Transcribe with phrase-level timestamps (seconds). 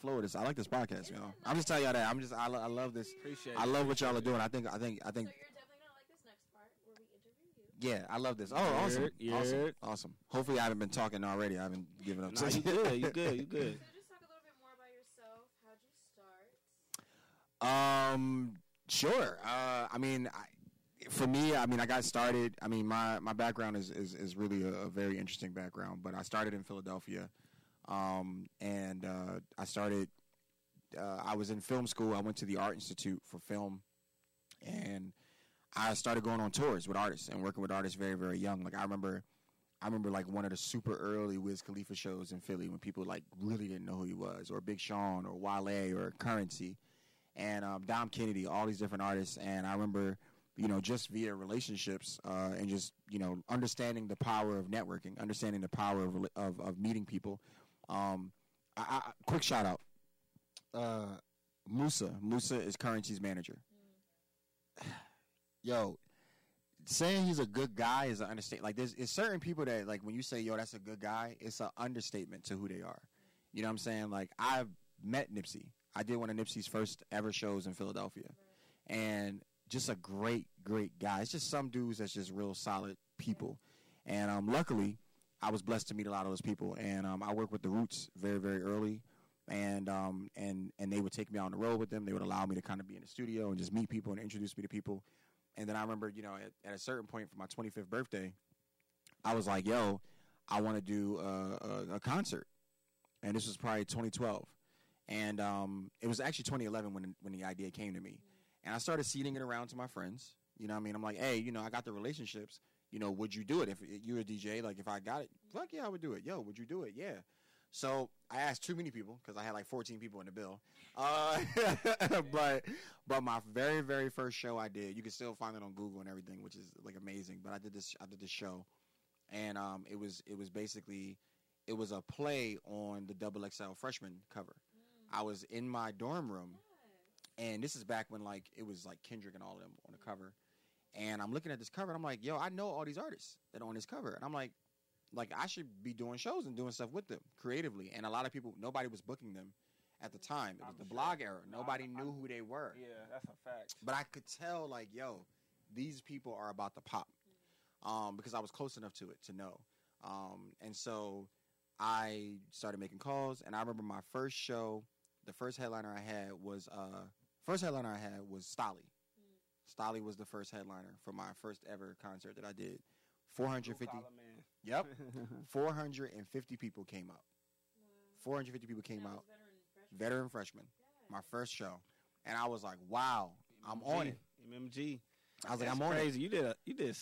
[0.00, 0.34] flow of this.
[0.36, 1.32] I like this podcast, y'all.
[1.46, 2.08] I'm just telling y'all that.
[2.08, 3.12] I'm just I, lo- I love this.
[3.20, 4.40] Appreciate I love what y'all are doing.
[4.40, 6.94] I think I think I think So you're definitely gonna like this next part where
[6.96, 7.48] we interview
[7.82, 7.90] you.
[7.90, 8.52] yeah, I love this.
[8.54, 9.34] Oh, awesome, Yeah.
[9.36, 10.14] awesome, awesome.
[10.28, 11.58] Hopefully, I haven't been talking already.
[11.58, 12.32] I haven't given up.
[12.32, 13.00] Nah, you good.
[13.00, 13.36] You good.
[13.36, 13.78] You good.
[13.80, 15.46] So just talk a little bit more about yourself.
[15.64, 15.92] How'd you
[17.60, 18.14] start?
[18.14, 18.52] Um,
[18.88, 19.38] sure.
[19.44, 20.44] Uh, I mean, I,
[21.10, 22.54] for me, I mean, I got started.
[22.62, 26.00] I mean, my my background is is, is really a, a very interesting background.
[26.02, 27.28] But I started in Philadelphia,
[27.90, 30.08] um, and uh, I started.
[30.98, 32.14] Uh, I was in film school.
[32.14, 33.80] I went to the Art Institute for film,
[34.64, 35.12] and
[35.76, 38.62] I started going on tours with artists and working with artists very very young.
[38.62, 39.24] Like I remember.
[39.82, 43.02] I remember like one of the super early Wiz Khalifa shows in Philly when people
[43.02, 46.76] like really didn't know who he was, or Big Sean, or Wale, or Currency
[47.36, 49.36] and um, Dom Kennedy, all these different artists.
[49.38, 50.18] And I remember,
[50.56, 55.18] you know, just via relationships uh, and just you know understanding the power of networking,
[55.18, 57.40] understanding the power of of, of meeting people.
[57.90, 58.32] Um,
[58.76, 59.80] I, I, quick shout out,
[60.72, 61.16] uh,
[61.68, 62.14] Musa.
[62.22, 63.58] Musa is Currency's manager.
[65.62, 65.98] Yo,
[66.86, 68.64] saying he's a good guy is an understatement.
[68.64, 71.36] Like there's, there's certain people that like when you say yo that's a good guy,
[71.40, 72.98] it's an understatement to who they are.
[73.52, 74.10] You know what I'm saying?
[74.10, 74.68] Like I've
[75.02, 75.66] met Nipsey.
[75.94, 78.28] I did one of Nipsey's first ever shows in Philadelphia,
[78.86, 81.20] and just a great, great guy.
[81.20, 83.58] It's just some dudes that's just real solid people,
[84.06, 84.96] and um, luckily
[85.42, 86.76] I was blessed to meet a lot of those people.
[86.78, 89.00] And um, I worked with the Roots very, very early,
[89.48, 92.04] and um, and and they would take me on the road with them.
[92.04, 94.12] They would allow me to kind of be in the studio and just meet people
[94.12, 95.02] and introduce me to people.
[95.56, 98.32] And then I remember, you know, at, at a certain point for my 25th birthday,
[99.24, 100.00] I was like, "Yo,
[100.48, 102.46] I want to do a, a, a concert,"
[103.22, 104.46] and this was probably 2012,
[105.08, 108.18] and um, it was actually 2011 when when the idea came to me,
[108.64, 110.34] and I started seeding it around to my friends.
[110.58, 112.60] You know, I mean, I'm like, "Hey, you know, I got the relationships.
[112.90, 114.62] You know, would you do it if you're a DJ?
[114.62, 116.24] Like, if I got it, fuck yeah, I would do it.
[116.24, 116.94] Yo, would you do it?
[116.96, 117.20] Yeah."
[117.72, 120.60] So I asked too many people because I had like 14 people in the bill.
[120.96, 121.38] Uh,
[122.32, 122.64] but
[123.06, 126.00] but my very very first show I did, you can still find it on Google
[126.00, 127.40] and everything, which is like amazing.
[127.44, 128.66] But I did this I did this show,
[129.30, 131.16] and um, it was it was basically
[131.66, 134.56] it was a play on the Double XL freshman cover.
[135.12, 136.50] I was in my dorm room,
[137.38, 139.92] and this is back when like it was like Kendrick and all of them on
[139.92, 140.32] the cover.
[140.94, 143.36] And I'm looking at this cover, and I'm like, yo, I know all these artists
[143.52, 144.50] that are on this cover, and I'm like,
[145.12, 147.92] like I should be doing shows and doing stuff with them creatively.
[147.94, 149.52] And a lot of people, nobody was booking them
[150.02, 150.56] at the time.
[150.58, 150.96] It was I'm the sure.
[150.96, 151.40] blog era.
[151.50, 152.74] Nobody I- knew who they were.
[152.76, 153.74] Yeah, that's a fact.
[153.82, 155.26] But I could tell, like, yo,
[155.74, 157.08] these people are about to pop,
[157.84, 159.60] um, because I was close enough to it to know.
[160.02, 161.28] Um, and so
[161.78, 164.84] I started making calls, and I remember my first show.
[165.26, 167.04] The first headliner I had was uh,
[167.46, 168.88] first headliner I had was Stalley.
[169.78, 172.78] Stalley was the first headliner for my first ever concert that I did.
[173.34, 173.86] Four hundred fifty.
[173.86, 174.42] Collar man.
[174.64, 174.86] Yep.
[175.48, 177.20] 450 people came out.
[178.22, 179.24] 450 people came out.
[179.26, 179.98] veteran freshman.
[179.98, 180.64] Veteran freshmen.
[181.10, 181.16] Yeah.
[181.16, 181.80] My first show.
[182.26, 183.30] And I was like, wow,
[183.68, 184.18] I'm on it.
[184.52, 185.00] MMG.
[185.48, 186.20] I was like, That's I'm on crazy.
[186.20, 186.96] You did a you did.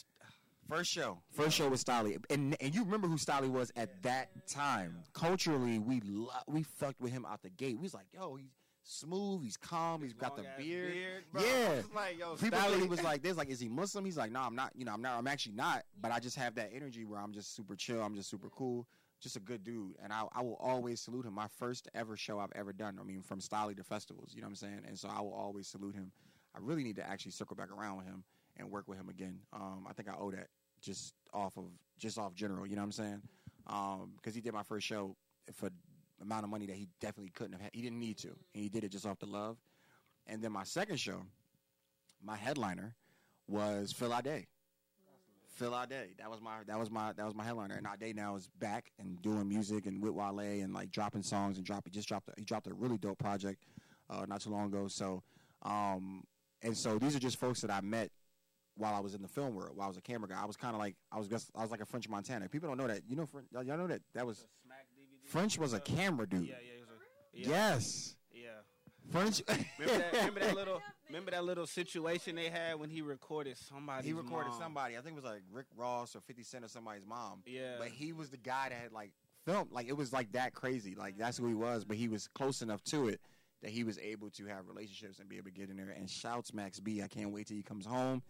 [0.69, 1.19] First show.
[1.33, 2.19] First show with Stalley.
[2.31, 5.03] And and you remember who Stalley was at that time.
[5.15, 7.77] Culturally, we lo- we fucked with him out the gate.
[7.77, 8.53] We was like, yo, he's
[8.89, 10.95] smooth, he's calm, he's got the beard.
[10.95, 11.83] beard, yeah.
[11.95, 14.05] Like, yo, People Stalley- thought he was like this, like, is he Muslim?
[14.05, 16.37] He's like, no, I'm not, you know, I'm not, I'm actually not, but I just
[16.37, 18.87] have that energy where I'm just super chill, I'm just super cool,
[19.21, 19.95] just a good dude.
[20.03, 21.35] And I, I will always salute him.
[21.35, 24.47] My first ever show I've ever done, I mean, from Stalley to festivals, you know
[24.47, 24.81] what I'm saying?
[24.87, 26.11] And so I will always salute him.
[26.55, 28.25] I really need to actually circle back around with him
[28.57, 29.39] and work with him again.
[29.53, 30.47] Um, I think I owe that
[30.81, 31.65] just off of,
[31.99, 33.23] just off general, you know what I'm saying?
[33.67, 35.15] Um, because he did my first show
[35.53, 35.69] for
[36.21, 37.71] amount of money that he definitely couldn't have had.
[37.73, 38.29] He didn't need to.
[38.29, 39.57] And he did it just off the love.
[40.27, 41.23] And then my second show,
[42.23, 42.95] my headliner
[43.47, 44.47] was Phil Ade.
[45.57, 46.17] Phil Ade.
[46.19, 47.75] That was my that was my that was my headliner.
[47.75, 51.57] And Ade now is back and doing music and with Wale and like dropping songs
[51.57, 53.65] and dropping just dropped a, he dropped a really dope project
[54.11, 54.87] uh, not too long ago.
[54.89, 55.23] So
[55.63, 56.23] um
[56.63, 58.11] and so these are just folks that I met
[58.77, 60.41] while I was in the film world, while I was a camera guy.
[60.41, 62.49] I was kind of like I was I was like a French Montana.
[62.49, 63.03] People don't know that.
[63.09, 64.47] You know, y'all know that that was.
[65.29, 66.47] French was a camera dude.
[66.47, 67.75] Yeah, yeah, he was a, yeah.
[67.75, 68.43] Yes, Yeah.
[69.11, 69.43] French.
[69.79, 74.07] Remember that, remember that little remember that little situation they had when he recorded somebody.
[74.07, 74.97] he recorded somebody.
[74.97, 77.43] I think it was like Rick Ross or Fifty Cent or somebody's mom.
[77.47, 77.77] Yeah.
[77.79, 79.13] but he was the guy that had like
[79.47, 79.71] filmed.
[79.73, 80.95] Like it was like that crazy.
[80.95, 81.85] Like that's who he was.
[81.85, 83.21] But he was close enough to it
[83.63, 85.91] that he was able to have relationships and be able to get in there.
[85.91, 87.03] And shouts Max B.
[87.03, 88.23] I can't wait till he comes home.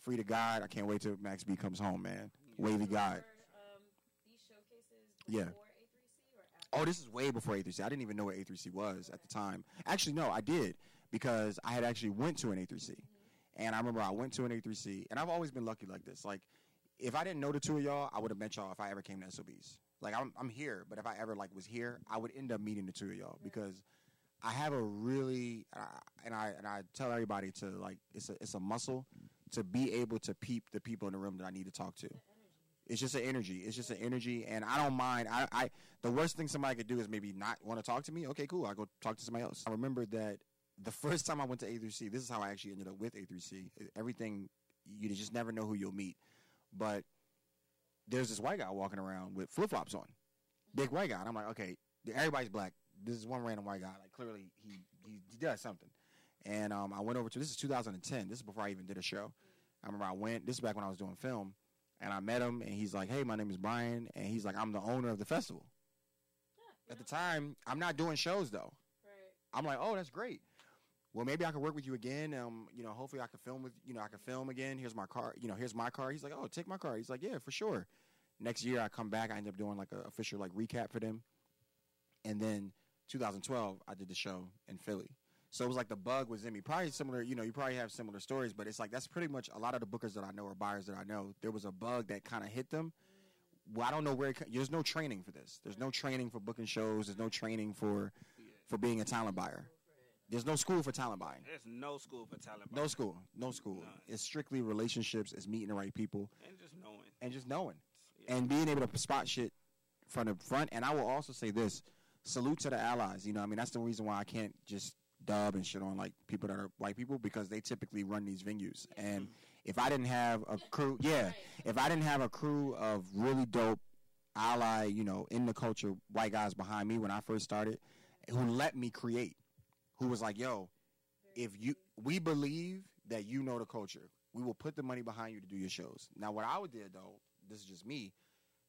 [0.00, 0.62] Free to God.
[0.62, 2.30] I can't wait till Max B comes home, man.
[2.58, 3.16] Wavy God.
[3.54, 3.82] Um,
[4.30, 5.44] these showcases Yeah.
[5.44, 6.64] before A3C or after?
[6.76, 7.80] Oh, this is way before A3C.
[7.80, 9.64] I didn't even know what A3C was at the time.
[9.86, 10.74] Actually, no, I did
[11.10, 12.94] because I had actually went to an A3C,
[13.56, 16.24] and I remember I went to an A3C, and I've always been lucky like this.
[16.24, 16.40] Like,
[16.98, 18.90] if I didn't know the two of y'all, I would have met y'all if I
[18.90, 19.78] ever came to SOBs.
[20.02, 22.60] Like I'm I'm here, but if I ever like was here, I would end up
[22.60, 23.82] meeting the two of y'all because
[24.42, 25.86] I have a really uh,
[26.24, 29.06] and I and I tell everybody to like it's a it's a muscle
[29.52, 31.96] to be able to peep the people in the room that I need to talk
[31.96, 32.08] to.
[32.86, 33.62] It's just an energy.
[33.66, 35.28] It's just an energy, and I don't mind.
[35.30, 35.70] I, I
[36.02, 38.28] the worst thing somebody could do is maybe not want to talk to me.
[38.28, 38.66] Okay, cool.
[38.66, 39.64] I go talk to somebody else.
[39.66, 40.38] I remember that
[40.82, 42.12] the first time I went to A3C.
[42.12, 43.70] This is how I actually ended up with A3C.
[43.96, 44.48] Everything
[44.98, 46.16] you just never know who you'll meet,
[46.76, 47.02] but
[48.06, 50.06] there's this white guy walking around with flip flops on,
[50.74, 51.18] big white guy.
[51.18, 51.76] And I'm like, okay,
[52.14, 52.72] everybody's black.
[53.02, 53.92] This is one random white guy.
[54.00, 55.88] Like clearly he he, he does something.
[56.44, 58.28] And um, I went over to this is 2010.
[58.28, 59.32] This is before I even did a show.
[59.82, 60.46] I remember I went.
[60.46, 61.54] This is back when I was doing film,
[62.00, 64.56] and I met him, and he's like, "Hey, my name is Brian," and he's like,
[64.56, 65.66] "I'm the owner of the festival."
[66.56, 68.72] Yeah, At the time, I'm not doing shows though.
[69.04, 69.32] Right.
[69.52, 70.40] I'm like, oh, that's great.
[71.12, 72.34] Well, maybe I could work with you again.
[72.34, 74.76] Um, you know, hopefully I could film with you know I could film again.
[74.78, 75.34] Here's my car.
[75.38, 76.10] You know, here's my car.
[76.10, 76.96] He's like, oh, take my car.
[76.96, 77.86] He's like, yeah, for sure.
[78.38, 79.30] Next year I come back.
[79.30, 81.22] I end up doing like an official like recap for them.
[82.24, 82.72] And then
[83.08, 85.10] 2012 I did the show in Philly.
[85.56, 86.60] So it was like the bug was in me.
[86.60, 87.22] Probably similar.
[87.22, 89.72] You know, you probably have similar stories, but it's like that's pretty much a lot
[89.72, 91.32] of the bookers that I know or buyers that I know.
[91.40, 92.92] There was a bug that kind of hit them.
[93.74, 94.30] Well, I don't know where.
[94.30, 95.58] It, there's no training for this.
[95.64, 97.06] There's no training for booking shows.
[97.06, 98.12] There's no training for
[98.68, 99.64] for being a talent buyer.
[100.28, 101.40] There's no school for talent buying.
[101.46, 102.70] There's no school for talent.
[102.74, 103.16] No school.
[103.34, 103.76] No school.
[103.80, 103.92] None.
[104.08, 105.32] It's strictly relationships.
[105.32, 107.10] It's meeting the right people And just knowing.
[107.22, 107.76] and just knowing
[108.28, 108.34] Yeah.
[108.36, 109.54] and being able to spot shit
[110.06, 110.68] from the front.
[110.72, 111.82] And I will also say this:
[112.24, 113.26] salute to the allies.
[113.26, 115.96] You know, I mean, that's the reason why I can't just dub and shit on
[115.96, 118.86] like people that are white people because they typically run these venues.
[118.86, 119.06] Mm-hmm.
[119.06, 119.28] And
[119.64, 121.30] if I didn't have a crew, yeah,
[121.64, 123.80] if I didn't have a crew of really dope
[124.36, 127.78] ally, you know, in the culture, white guys behind me when I first started,
[128.30, 129.36] who let me create,
[129.98, 130.68] who was like, yo,
[131.34, 135.34] if you, we believe that you know the culture, we will put the money behind
[135.34, 136.08] you to do your shows.
[136.18, 137.14] Now, what I would did though,
[137.48, 138.12] this is just me,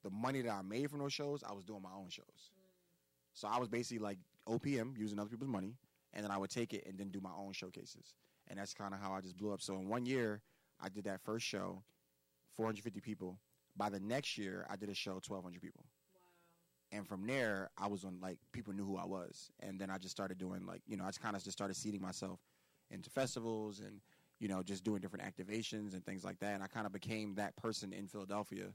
[0.04, 2.24] the money that I made from those shows, I was doing my own shows.
[2.26, 2.72] Mm.
[3.34, 5.76] So I was basically like OPM, using other people's money,
[6.18, 8.16] and then I would take it and then do my own showcases.
[8.48, 9.62] And that's kind of how I just blew up.
[9.62, 10.42] So in one year,
[10.82, 11.84] I did that first show,
[12.56, 13.40] 450 people.
[13.78, 15.86] By the next year, I did a show, 1,200 people.
[16.16, 16.98] Wow.
[16.98, 20.00] And from there, I was on like people knew who I was, and then I
[20.00, 22.40] just started doing like you know I just kind of just started seeding myself
[22.90, 24.00] into festivals and
[24.40, 26.56] you know just doing different activations and things like that.
[26.56, 28.70] And I kind of became that person in Philadelphia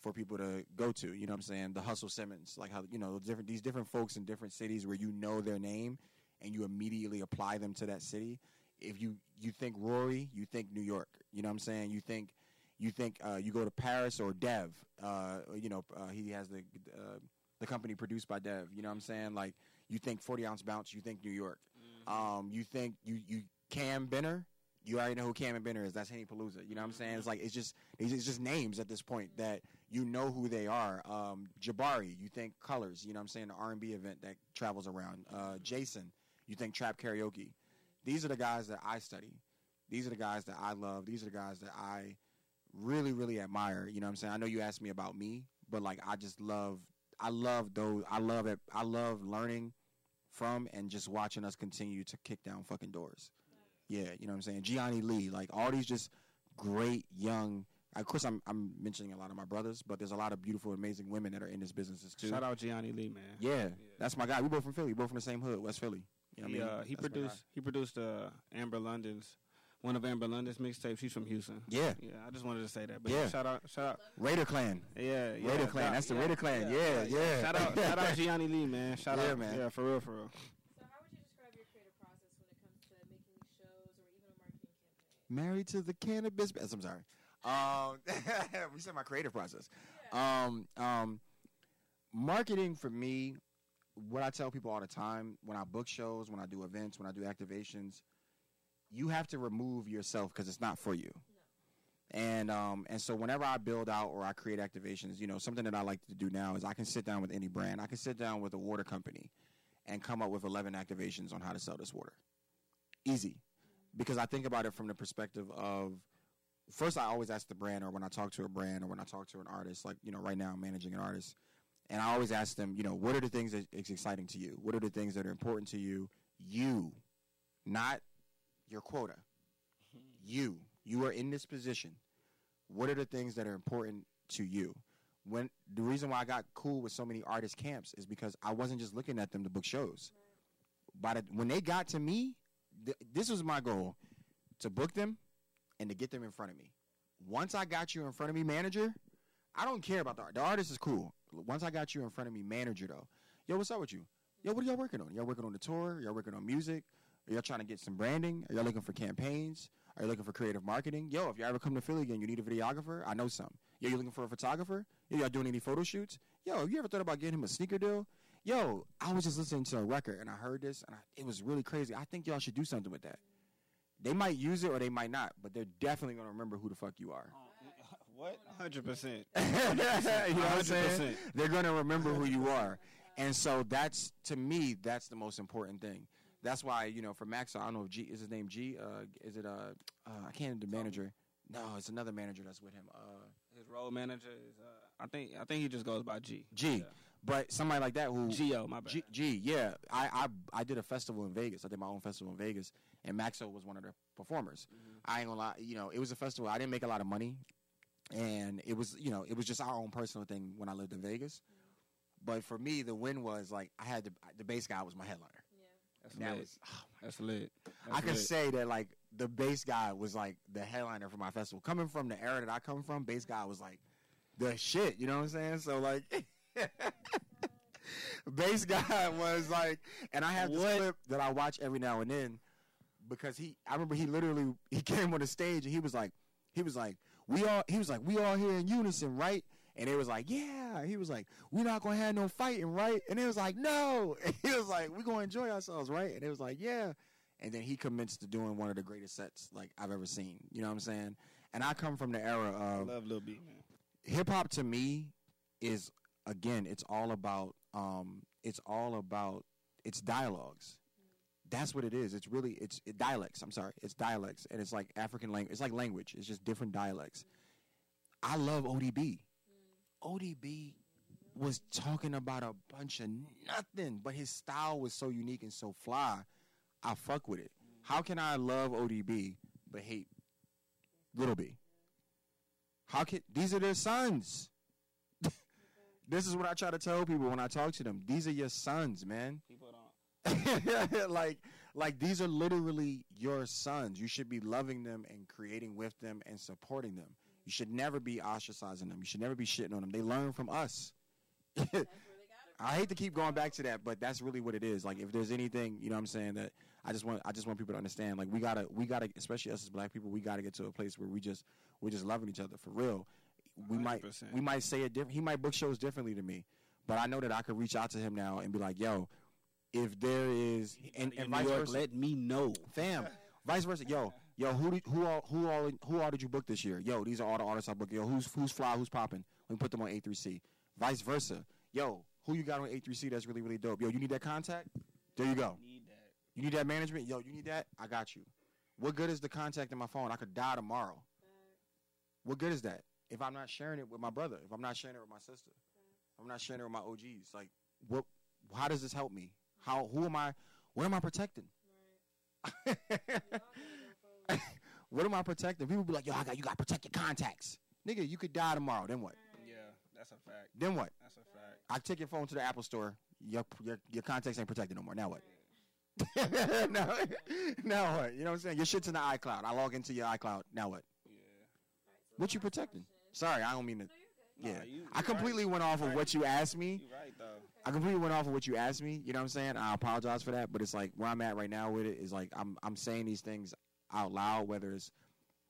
[0.00, 1.14] for people to go to.
[1.14, 1.72] You know what I'm saying?
[1.74, 4.96] The Hustle Simmons, like how you know different these different folks in different cities where
[4.96, 5.98] you know their name
[6.42, 8.38] and you immediately apply them to that city.
[8.80, 11.08] If you you think Rory, you think New York.
[11.32, 11.90] You know what I'm saying?
[11.90, 12.34] You think
[12.78, 14.72] you think uh, you go to Paris or Dev.
[15.02, 16.58] Uh, you know uh, he has the
[16.94, 17.18] uh,
[17.60, 18.68] the company produced by Dev.
[18.74, 19.34] You know what I'm saying?
[19.34, 19.54] Like
[19.88, 21.58] you think 40 ounce bounce, you think New York.
[22.06, 24.44] Um, you think you you Cam Benner.
[24.84, 25.92] You already know who Cam and Benner is.
[25.92, 26.66] That's Henny Palooza.
[26.66, 27.18] You know what I'm saying?
[27.18, 30.48] It's like it's just it's it's just names at this point that you know who
[30.48, 31.02] they are.
[31.08, 33.04] Um, Jabari, you think Colors.
[33.06, 33.48] You know what I'm saying?
[33.48, 35.26] The R&B event that travels around.
[35.34, 36.10] Uh, Jason,
[36.48, 37.50] you think Trap Karaoke.
[38.04, 39.34] These are the guys that I study.
[39.90, 41.06] These are the guys that I love.
[41.06, 42.16] These are the guys that I
[42.74, 43.88] really really admire.
[43.90, 44.32] You know what I'm saying?
[44.32, 46.80] I know you asked me about me, but like I just love
[47.20, 49.72] I love those I love it I love learning
[50.30, 53.30] from and just watching us continue to kick down fucking doors.
[53.88, 54.62] Yeah, you know what I'm saying?
[54.62, 56.10] Gianni Lee, like all these just
[56.56, 57.64] great young
[57.96, 60.42] of course I'm I'm mentioning a lot of my brothers, but there's a lot of
[60.42, 62.28] beautiful, amazing women that are in this businesses too.
[62.28, 63.22] Shout out Gianni Lee, man.
[63.40, 63.68] Yeah,
[63.98, 64.40] that's my guy.
[64.40, 64.88] We both from Philly.
[64.88, 66.02] We both from the same hood, West Philly.
[66.38, 66.68] You know he, I mean?
[66.68, 69.26] uh, he produced he produced uh, Amber London's
[69.80, 70.98] one of Amber London's mixtapes.
[70.98, 71.62] She's from Houston.
[71.68, 71.94] Yeah.
[72.00, 72.10] yeah.
[72.26, 73.02] I just wanted to say that.
[73.02, 73.22] But Yeah.
[73.22, 74.00] yeah, shout out, shout out.
[74.16, 74.80] Raider Klan.
[74.96, 75.50] yeah, yeah.
[75.50, 75.92] Raider Klan.
[75.92, 76.70] That's the Raider Klan.
[76.70, 77.40] Yeah, yeah.
[77.42, 78.96] Shout out, shout out Gianni Lee, man.
[78.96, 79.56] Shout Yeah, out, man.
[79.58, 80.30] Yeah, for real, for real.
[80.78, 83.22] So how would you describe your creative process when it comes to making
[83.58, 84.70] shows or even a marketing
[85.30, 85.44] campaign?
[85.46, 86.52] Married to the cannabis.
[86.72, 87.04] I'm sorry.
[87.44, 87.98] Um,
[88.74, 89.68] we said my creative process.
[90.12, 91.20] Um, um,
[92.12, 93.36] marketing for me,
[94.08, 96.98] what I tell people all the time when I book shows, when I do events,
[96.98, 98.02] when I do activations,
[98.90, 101.10] you have to remove yourself because it's not for you.
[102.12, 105.64] And um, and so whenever I build out or I create activations, you know, something
[105.64, 107.80] that I like to do now is I can sit down with any brand.
[107.80, 109.30] I can sit down with a water company
[109.86, 112.12] and come up with 11 activations on how to sell this water.
[113.04, 113.36] Easy.
[113.96, 115.92] Because I think about it from the perspective of
[116.70, 119.00] first I always ask the brand or when I talk to a brand or when
[119.00, 121.36] I talk to an artist, like, you know, right now I'm managing an artist,
[121.90, 124.38] and I always ask them, you know, what are the things that is exciting to
[124.38, 124.58] you?
[124.62, 126.08] What are the things that are important to you?
[126.46, 126.92] You,
[127.64, 128.00] not
[128.68, 129.14] your quota.
[130.24, 130.58] You.
[130.84, 131.92] You are in this position.
[132.68, 134.74] What are the things that are important to you?
[135.28, 138.52] When the reason why I got cool with so many artist camps is because I
[138.52, 140.12] wasn't just looking at them to book shows.
[141.00, 142.34] By the, when they got to me,
[142.84, 143.96] th- this was my goal
[144.60, 145.18] to book them
[145.78, 146.72] and to get them in front of me.
[147.26, 148.92] Once I got you in front of me, manager,
[149.54, 150.34] I don't care about the art.
[150.34, 151.14] The artist is cool.
[151.32, 153.06] Once I got you in front of me, manager though.
[153.46, 154.00] Yo, what's up with you?
[154.42, 155.12] Yo, what are y'all working on?
[155.14, 156.00] Y'all working on the tour?
[156.02, 156.84] Y'all working on music?
[157.28, 158.44] Are y'all trying to get some branding?
[158.48, 159.70] Are y'all looking for campaigns?
[159.96, 161.08] Are you looking for creative marketing?
[161.10, 163.02] Yo, if you ever come to Philly again, you need a videographer.
[163.06, 163.50] I know some.
[163.80, 164.86] Yo, you looking for a photographer?
[165.10, 166.18] Yo, y'all doing any photo shoots?
[166.44, 168.06] Yo, have you ever thought about getting him a sneaker deal?
[168.44, 171.26] Yo, I was just listening to a record and I heard this and I, it
[171.26, 171.94] was really crazy.
[171.94, 173.18] I think y'all should do something with that.
[174.00, 176.74] They might use it or they might not, but they're definitely gonna remember who the
[176.74, 177.30] fuck you are.
[177.34, 177.47] Oh,
[178.18, 178.36] What?
[178.58, 179.26] Hundred percent.
[179.36, 180.34] you know what I'm saying?
[180.34, 181.14] 100%.
[181.36, 182.78] They're gonna remember who you are,
[183.16, 186.08] and so that's to me that's the most important thing.
[186.42, 188.76] That's why you know for Max, I don't know if G is his name G.
[188.76, 189.72] Uh, is it uh,
[190.06, 191.12] uh I can't the manager.
[191.48, 192.82] No, it's another manager that's with him.
[192.92, 192.98] Uh,
[193.56, 194.58] His role manager is.
[194.60, 195.30] Uh, I think.
[195.40, 196.44] I think he just goes by G.
[196.52, 196.78] G.
[196.78, 196.84] Yeah.
[197.24, 198.92] But somebody like that who Geo, my bad.
[198.92, 199.72] G, G, yeah.
[199.90, 201.64] I, I I did a festival in Vegas.
[201.64, 202.72] I did my own festival in Vegas,
[203.04, 204.66] and Maxo was one of the performers.
[205.04, 206.48] I ain't gonna lie, you know, it was a festival.
[206.48, 207.34] I didn't make a lot of money,
[208.14, 210.92] and it was, you know, it was just our own personal thing when I lived
[210.92, 211.42] in Vegas.
[212.24, 215.04] But for me, the win was like I had the the bass guy was my
[215.04, 215.30] headliner.
[215.52, 215.64] Yeah.
[216.02, 216.38] That's That lit.
[216.40, 217.50] was, oh, That's lit.
[217.66, 218.18] I That's can lit.
[218.18, 221.60] say that like the bass guy was like the headliner for my festival.
[221.60, 223.78] Coming from the era that I come from, bass guy was like
[224.38, 224.98] the shit.
[224.98, 225.58] You know what I'm saying?
[225.60, 226.02] So like,
[228.34, 229.78] bass guy was like,
[230.12, 230.76] and I have this What?
[230.76, 232.38] clip that I watch every now and then
[233.08, 233.56] because he.
[233.66, 236.12] I remember he literally he came on the stage and he was like,
[236.52, 236.96] he was like,
[237.28, 237.62] we all.
[237.68, 239.44] He was like, we all here in unison, right?
[239.76, 240.84] And it was like, yeah.
[240.84, 243.00] He was like, we're not gonna have no fighting, right?
[243.08, 244.16] And it was like, no.
[244.24, 246.12] And he was like, we're gonna enjoy ourselves, right?
[246.14, 246.92] And it was like, yeah.
[247.40, 250.38] And then he commenced to doing one of the greatest sets like I've ever seen.
[250.50, 251.16] You know what I'm saying?
[251.54, 253.62] And I come from the era I of love Lil B, man.
[254.02, 254.48] hip hop.
[254.50, 255.06] To me,
[255.60, 255.92] is
[256.26, 259.44] again, it's all about, um, it's all about,
[259.84, 260.76] it's dialogues.
[261.50, 262.14] That's what it is.
[262.14, 263.42] It's really, it's it, dialects.
[263.42, 265.52] I'm sorry, it's dialects, and it's like African language.
[265.52, 266.14] It's like language.
[266.16, 267.24] It's just different dialects.
[268.22, 268.96] I love ODB.
[268.96, 269.18] Mm.
[270.04, 270.74] ODB
[271.36, 273.08] was talking about a bunch of
[273.46, 276.18] nothing, but his style was so unique and so fly.
[276.82, 277.50] I fuck with it.
[277.82, 279.36] How can I love ODB
[279.70, 280.08] but hate
[281.16, 281.56] Little B?
[282.86, 284.50] How can these are their sons?
[286.08, 288.02] this is what I try to tell people when I talk to them.
[288.06, 289.40] These are your sons, man.
[289.48, 289.67] People.
[291.08, 291.38] like
[291.74, 294.00] like these are literally your sons.
[294.00, 297.08] You should be loving them and creating with them and supporting them.
[297.46, 298.96] You should never be ostracizing them.
[298.98, 299.90] You should never be shitting on them.
[299.90, 300.92] They learn from us.
[301.56, 301.88] That's where they got it.
[302.60, 304.84] I hate to keep going back to that, but that's really what it is.
[304.84, 306.52] Like if there's anything, you know what I'm saying, that
[306.84, 308.18] I just want I just want people to understand.
[308.18, 310.72] Like we gotta we gotta especially us as black people, we gotta get to a
[310.72, 311.44] place where we just
[311.80, 313.06] we're just loving each other for real.
[313.68, 314.32] We might 100%.
[314.32, 316.44] we might say it different he might book shows differently to me.
[316.86, 319.08] But I know that I could reach out to him now and be like, yo,
[319.72, 321.72] if there is and, In New vice York, versa.
[321.72, 322.52] let me know.
[322.72, 323.06] Fam,
[323.46, 323.84] vice versa.
[323.86, 326.78] Yo, yo, who did, who all who all who all did you book this year?
[326.84, 327.92] Yo, these are all the artists I booked.
[327.92, 328.76] Yo, who's who's fly?
[328.76, 329.24] Who's popping?
[329.48, 330.40] We put them on A3C.
[330.78, 331.44] Vice versa.
[331.72, 333.80] Yo, who you got on A3C that's really really dope?
[333.80, 334.68] Yo, you need that contact?
[335.16, 335.56] There you go.
[335.62, 335.98] Need that.
[336.36, 337.06] You need that management?
[337.08, 337.66] Yo, you need that?
[337.78, 338.22] I got you.
[338.78, 340.12] What good is the contact in my phone?
[340.12, 341.02] I could die tomorrow.
[342.24, 344.36] What good is that if I'm not sharing it with my brother?
[344.44, 345.50] If I'm not sharing it with my sister?
[346.14, 347.30] If I'm not sharing it with my OGs?
[347.34, 347.48] Like,
[347.88, 348.04] what?
[348.54, 349.30] How does this help me?
[349.60, 349.88] How?
[349.92, 350.34] Who am I?
[350.74, 351.44] What am I protecting?
[352.66, 352.78] Right.
[352.88, 353.04] We all
[353.58, 353.88] gotta go
[354.28, 354.42] forward.
[354.90, 355.66] what am I protecting?
[355.66, 358.08] People be like, yo, I got you got to protect your contacts, nigga.
[358.08, 358.86] You could die tomorrow.
[358.86, 359.14] Then what?
[359.46, 359.54] Yeah,
[359.96, 360.48] that's a fact.
[360.56, 360.90] Then what?
[361.02, 361.58] That's a fact.
[361.70, 362.94] I take your phone to the Apple store.
[363.20, 364.94] Your your, your contacts ain't protected no more.
[364.94, 365.22] Now what?
[366.70, 366.94] no,
[367.64, 368.14] now what?
[368.14, 368.56] You know what I'm saying?
[368.56, 369.42] Your shit's in the iCloud.
[369.44, 370.42] I log into your iCloud.
[370.54, 370.82] Now what?
[371.04, 371.12] Yeah.
[372.16, 372.84] What you protecting?
[373.12, 373.88] Sorry, I don't mean to.
[374.40, 374.52] No, you're.
[374.54, 376.80] Yeah, Nah, you- I you completely went off of what you asked me.
[376.82, 377.42] You right though.
[377.66, 379.02] I completely went off of what you asked me.
[379.04, 379.56] You know what I'm saying?
[379.56, 382.12] I apologize for that, but it's like where I'm at right now with it is
[382.12, 383.52] like I'm I'm saying these things
[383.92, 384.90] out loud, whether it's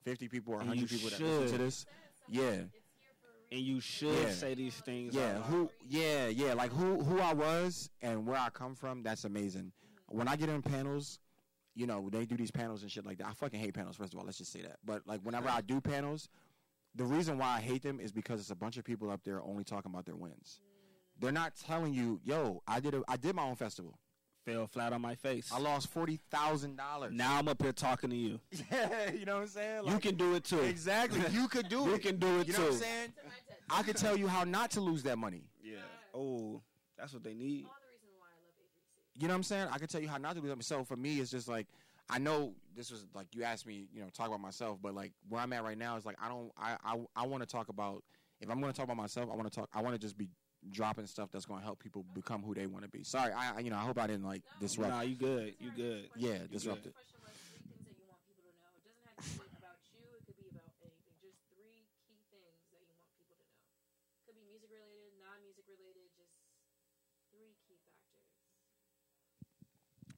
[0.03, 1.85] 50 people or 100 you people that listen to this.
[2.27, 2.41] Yeah.
[2.41, 3.57] something, It's here for a reason.
[3.57, 4.31] And you should Yeah.
[4.31, 5.13] say these things.
[5.13, 5.69] Yeah, who?
[5.87, 9.03] Yeah, yeah, like who who I was and where I come from.
[9.03, 9.71] That's amazing.
[10.07, 11.19] When I get in panels,
[11.75, 13.27] you know, they do these panels and shit like that.
[13.27, 13.95] I fucking hate panels.
[13.95, 14.79] First of all, let's just say that.
[14.83, 16.27] But like whenever I do panels,
[16.95, 19.41] the reason why I hate them is because it's a bunch of people up there
[19.43, 20.59] only talking about their wins.
[21.19, 23.99] They're not telling you, yo, I did a, I did my own festival.
[24.45, 25.51] fell flat on my face.
[25.53, 27.11] I lost forty thousand dollars.
[27.13, 28.39] Now I'm up here talking to you.
[28.71, 29.83] Yeah, you know what I'm saying?
[29.87, 30.59] you can do it too.
[30.61, 31.21] exactly.
[31.31, 31.91] You could do You it.
[31.93, 32.77] You can do it You know what I'm too.
[32.79, 33.07] saying?
[33.09, 33.63] To my tattoo.
[33.69, 35.43] I could tell you how not to lose that money.
[35.61, 35.77] Yeah.
[36.15, 36.61] Oh,
[36.97, 37.65] that's what they need.
[37.65, 38.53] All the reason why I love
[39.17, 39.21] A3C.
[39.21, 39.67] You know what I'm saying?
[39.71, 40.63] I can tell you how not to lose that.
[40.63, 41.67] So for me, it's just like
[42.09, 45.11] I know this was like you asked me, you know, talk about myself, but like
[45.27, 47.69] where I'm at right now is like I don't, I, I, I want to talk
[47.69, 48.03] about.
[48.41, 49.69] If I'm going to talk about myself, I want to talk.
[49.73, 50.29] I want to just be
[50.71, 53.03] dropping stuff that's going to help people become who they want to be.
[53.03, 54.91] Sorry, I, you know, I hope I didn't like disrupt.
[54.91, 55.55] Nah, you good.
[55.59, 56.09] You good.
[56.15, 56.93] Yeah, disrupt it.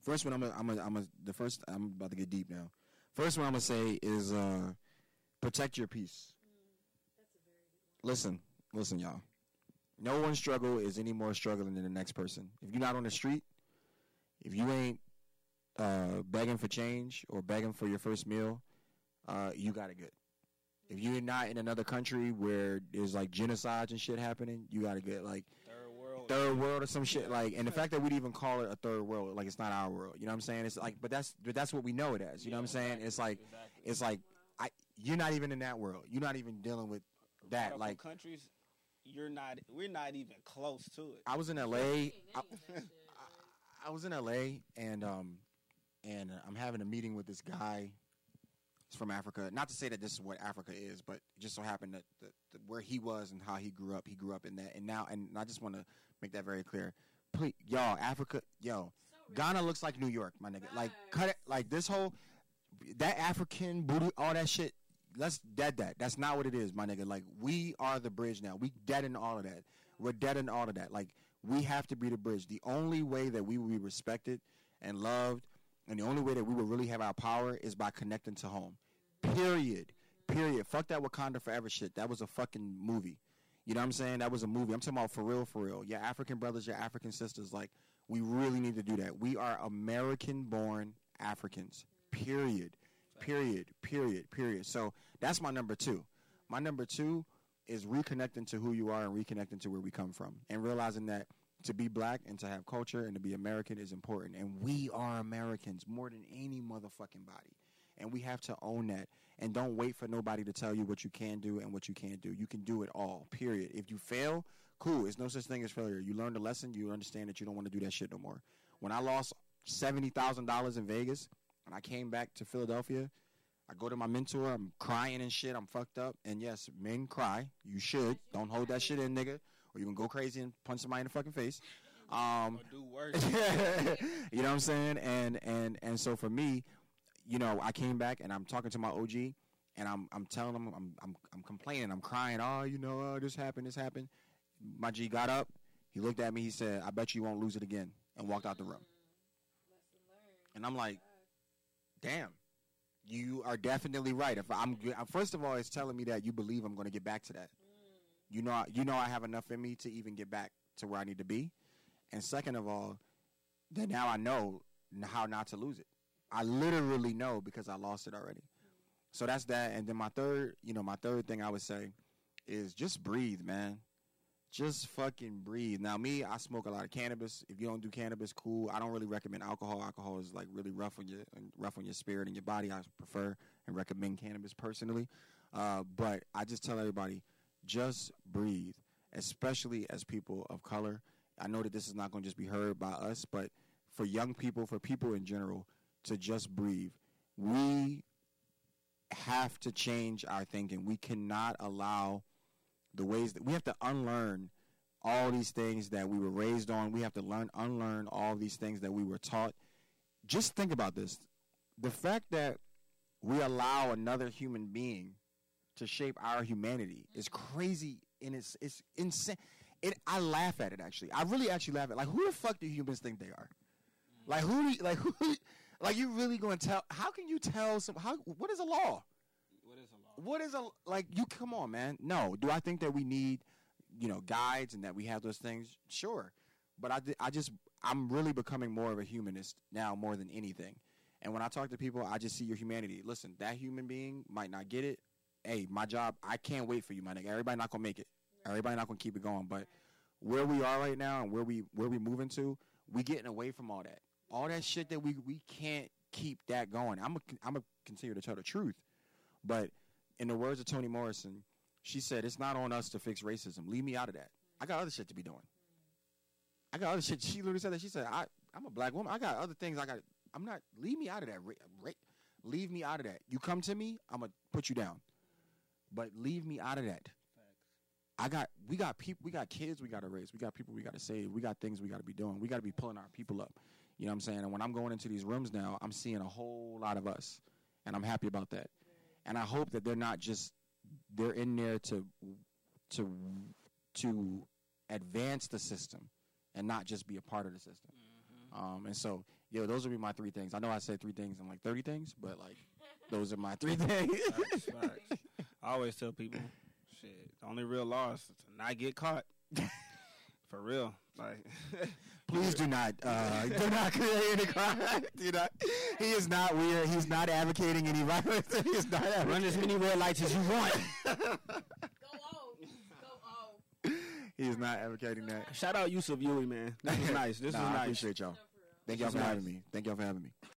[0.01, 1.63] First one, I'm a, I'm a, I'm a, the first.
[1.67, 2.72] I'm about to get deep now.
[3.15, 4.72] First one I'm gonna say is uh,
[5.41, 6.34] protect your peace.
[8.03, 8.39] Listen,
[8.74, 9.22] listen, y'all.
[10.00, 12.50] No one's struggle is any more struggling than the next person.
[12.63, 13.43] If you're not on the street,
[14.43, 15.00] if you ain't
[15.77, 18.62] uh, begging for change or begging for your first meal,
[19.27, 20.12] uh, you got it good.
[20.89, 24.96] If you're not in another country where there's like genocides and shit happening, you got
[24.96, 25.46] to get like
[26.31, 26.83] Third world.
[26.83, 29.35] or some shit like and the fact that we'd even call it a third world
[29.35, 31.53] like it's not our world you know what i'm saying it's like but that's but
[31.55, 33.81] that's what we know it as you know what i'm saying it's like Exactly.
[33.85, 34.19] it's like
[34.59, 37.01] i you're not even in that world you're not even dealing with
[37.50, 38.47] that like countries,
[39.03, 39.59] you're not.
[39.67, 41.21] We're not even close to it.
[41.27, 42.83] i was in la I, Any of that shit,
[43.85, 44.31] I was in la
[44.77, 45.38] and um
[46.03, 47.89] and i'm having a meeting with this guy
[48.91, 51.55] He's from africa not to say that this is what africa is but it just
[51.55, 54.33] so happened that, that, that where he was and how he grew up he grew
[54.33, 55.86] up in that and now and i just want to
[56.21, 56.93] make that very clear
[57.33, 60.63] please y'all africa yo So Ghana looks like New York, my nigga.
[60.75, 62.12] Like cut it like this whole
[62.98, 64.74] that African booty, all that shit.
[65.17, 65.95] Let's dead that.
[65.98, 67.05] That's not what it is, my nigga.
[67.05, 68.55] Like we are the bridge now.
[68.57, 69.63] We dead in all of that.
[70.00, 70.91] We're dead in all of that.
[70.91, 71.10] Like
[71.43, 72.48] we have to be the bridge.
[72.48, 74.39] The only way that we will be respected
[74.81, 75.43] and loved,
[75.91, 78.48] and the only way that we will really have our power is by connecting to
[78.48, 78.77] home.
[79.36, 79.91] Period.
[80.25, 80.65] Period.
[80.65, 81.95] Fuck that Wakanda Forever shit.
[81.95, 83.17] That was a fucking movie.
[83.65, 84.19] You know what I'm saying?
[84.19, 84.74] That was a movie.
[84.74, 85.83] I'm talking about for real, for real.
[85.83, 87.71] Your African brothers, your African sisters, like
[88.07, 89.19] we really need to do that.
[89.19, 91.86] We are American born Africans.
[92.10, 92.71] Period.
[93.19, 93.65] Period.
[93.81, 94.31] Period.
[94.31, 94.65] Period.
[94.65, 96.05] So that's my number two.
[96.48, 97.25] My number two
[97.67, 101.07] is reconnecting to who you are and reconnecting to where we come from and realizing
[101.07, 101.27] that
[101.63, 104.35] to be black and to have culture and to be American is important.
[104.35, 107.55] And we are Americans more than any motherfucking body.
[107.97, 109.07] And we have to own that.
[109.39, 111.93] And don't wait for nobody to tell you what you can do and what you
[111.93, 112.31] can't do.
[112.31, 113.71] You can do it all, period.
[113.73, 114.45] If you fail,
[114.79, 115.05] cool.
[115.05, 115.99] It's no such thing as failure.
[115.99, 118.17] You learn the lesson, you understand that you don't want to do that shit no
[118.17, 118.41] more.
[118.79, 119.33] When I lost
[119.67, 121.27] $70,000 in Vegas
[121.65, 123.09] and I came back to Philadelphia,
[123.69, 126.15] I go to my mentor, I'm crying and shit, I'm fucked up.
[126.25, 127.47] And yes, men cry.
[127.63, 128.17] You should.
[128.33, 129.39] Don't hold that shit in, nigga.
[129.74, 131.62] Or you can go crazy and punch somebody in the fucking face.
[132.12, 133.25] Um, Or do worse.
[134.34, 134.98] you know what I'm saying?
[134.98, 136.62] And and and so for me,
[137.25, 139.14] you know, I came back and I'm talking to my OG
[139.77, 143.20] and I'm I'm telling him I'm I'm I'm complaining, I'm crying, oh, you know, oh,
[143.22, 144.10] this happened, this happened.
[144.77, 145.48] My G got up,
[145.94, 148.46] he looked at me, he said, I bet you won't lose it again and walked
[148.46, 148.86] out the room.
[150.53, 151.00] And I'm like,
[152.01, 152.29] damn.
[153.03, 154.38] You are definitely right.
[154.38, 154.77] If I'm
[155.12, 157.34] first of all, it's telling me that you believe I'm going to get back to
[157.34, 157.50] that.
[158.31, 161.00] You know, you know, I have enough in me to even get back to where
[161.00, 161.51] I need to be.
[162.13, 162.98] And second of all,
[163.74, 164.61] that now I know
[165.03, 165.85] how not to lose it.
[166.31, 168.44] I literally know because I lost it already.
[169.11, 169.74] So that's that.
[169.74, 171.91] And then my third, you know, my third thing I would say
[172.48, 173.79] is just breathe, man.
[174.50, 175.79] Just fucking breathe.
[175.79, 177.44] Now, me, I smoke a lot of cannabis.
[177.50, 178.70] If you don't do cannabis, cool.
[178.74, 179.81] I don't really recommend alcohol.
[179.81, 181.20] Alcohol is like really rough on your
[181.57, 182.72] rough on your spirit and your body.
[182.72, 183.35] I prefer
[183.67, 185.07] and recommend cannabis personally.
[185.53, 187.22] Uh, but I just tell everybody,
[187.65, 188.75] just breathe,
[189.13, 191.01] especially as people of color.
[191.39, 193.50] I know that this is not going to just be heard by us, but
[193.95, 195.65] for young people, for people in general,
[196.03, 196.91] to just breathe.
[197.37, 198.03] We
[199.11, 200.85] have to change our thinking.
[200.85, 202.24] We cannot allow
[202.93, 204.50] the ways that we have to unlearn
[205.03, 206.91] all these things that we were raised on.
[206.91, 209.53] We have to learn, unlearn all these things that we were taught.
[210.25, 211.19] Just think about this.
[211.79, 212.57] The fact that
[213.21, 215.13] we allow another human being
[215.81, 217.55] to shape our humanity is mm-hmm.
[217.55, 219.35] crazy and it's it's insane.
[219.81, 221.11] It I laugh at it actually.
[221.11, 221.98] I really actually laugh at it.
[221.98, 223.50] like who the fuck do humans think they are?
[223.50, 224.31] Mm-hmm.
[224.31, 225.35] Like who like who
[225.81, 228.63] like you really going to tell how can you tell some how what is a
[228.63, 229.03] law?
[229.63, 230.29] what is a law?
[230.29, 231.07] What is a like?
[231.11, 231.98] You come on, man.
[232.00, 233.39] No, do I think that we need,
[233.98, 235.67] you know, guides and that we have those things?
[235.89, 236.31] Sure,
[236.79, 237.50] but I, I just
[237.81, 240.75] I'm really becoming more of a humanist now more than anything.
[241.24, 243.01] And when I talk to people, I just see your humanity.
[243.03, 245.00] Listen, that human being might not get it.
[245.43, 246.15] Hey, my job.
[246.23, 247.27] I can't wait for you, my nigga.
[247.27, 248.07] Everybody not gonna make it.
[248.45, 249.45] Everybody not gonna keep it going.
[249.49, 249.67] But
[250.19, 252.57] where we are right now and where we where we moving to,
[252.91, 253.99] we getting away from all that.
[254.29, 256.99] All that shit that we we can't keep that going.
[257.01, 258.75] I'm a, I'm a continue to tell the truth.
[259.43, 259.69] But
[260.19, 261.43] in the words of Toni Morrison,
[261.81, 263.67] she said, "It's not on us to fix racism.
[263.67, 264.29] Leave me out of that.
[264.59, 265.41] I got other shit to be doing.
[266.71, 267.81] I got other shit." She literally said that.
[267.81, 269.11] She said, "I I'm a black woman.
[269.11, 269.79] I got other things.
[269.79, 269.97] I got.
[270.33, 270.61] I'm not.
[270.79, 271.43] Leave me out of that.
[271.43, 271.91] Ra- ra-
[272.43, 273.19] leave me out of that.
[273.27, 274.99] You come to me, I'm gonna put you down.
[275.93, 277.09] But leave me out of that.
[278.17, 278.49] I got.
[278.67, 279.21] We got people.
[279.23, 279.81] We got kids.
[279.81, 280.31] We got to raise.
[280.33, 280.73] We got people.
[280.73, 281.31] We got to save.
[281.31, 282.39] We got things we got to be doing.
[282.39, 283.53] We got to be pulling our people up.
[283.97, 284.39] You know what I'm saying?
[284.39, 287.39] And when I'm going into these rooms now, I'm seeing a whole lot of us,
[287.85, 288.67] and I'm happy about that.
[289.25, 290.53] And I hope that they're not just
[291.15, 292.05] they're in there to
[292.91, 293.11] to
[293.95, 294.43] to
[294.89, 296.01] advance the system
[296.55, 297.91] and not just be a part of the system.
[298.53, 300.53] Um, and so yo, those would be my three things.
[300.53, 302.57] I know I said three things and like thirty things, but like
[303.09, 304.17] those are my three things.
[304.19, 305.21] Facts, facts.
[305.63, 306.39] I always tell people,
[307.01, 309.25] shit, the only real loss is to not get caught.
[310.50, 311.45] For real, like.
[312.27, 314.77] Please do not, uh, do not create any crime.
[315.19, 315.51] Do not.
[316.00, 316.87] He is not weird.
[316.87, 318.57] He's not advocating any violence.
[318.63, 320.74] He is not Run as many red lights as you want.
[321.03, 321.17] Go off.
[323.01, 323.91] Go off.
[324.37, 325.47] He is not advocating that.
[325.53, 326.74] Shout out Yusuf Yuie, man.
[326.83, 327.39] This is nice.
[327.39, 327.81] This Nah, was I nice.
[327.83, 328.29] appreciate y'all.
[328.29, 328.74] No, for real.
[328.87, 329.59] Thank y'all for was having me.
[329.74, 330.29] Thank y'all for having me.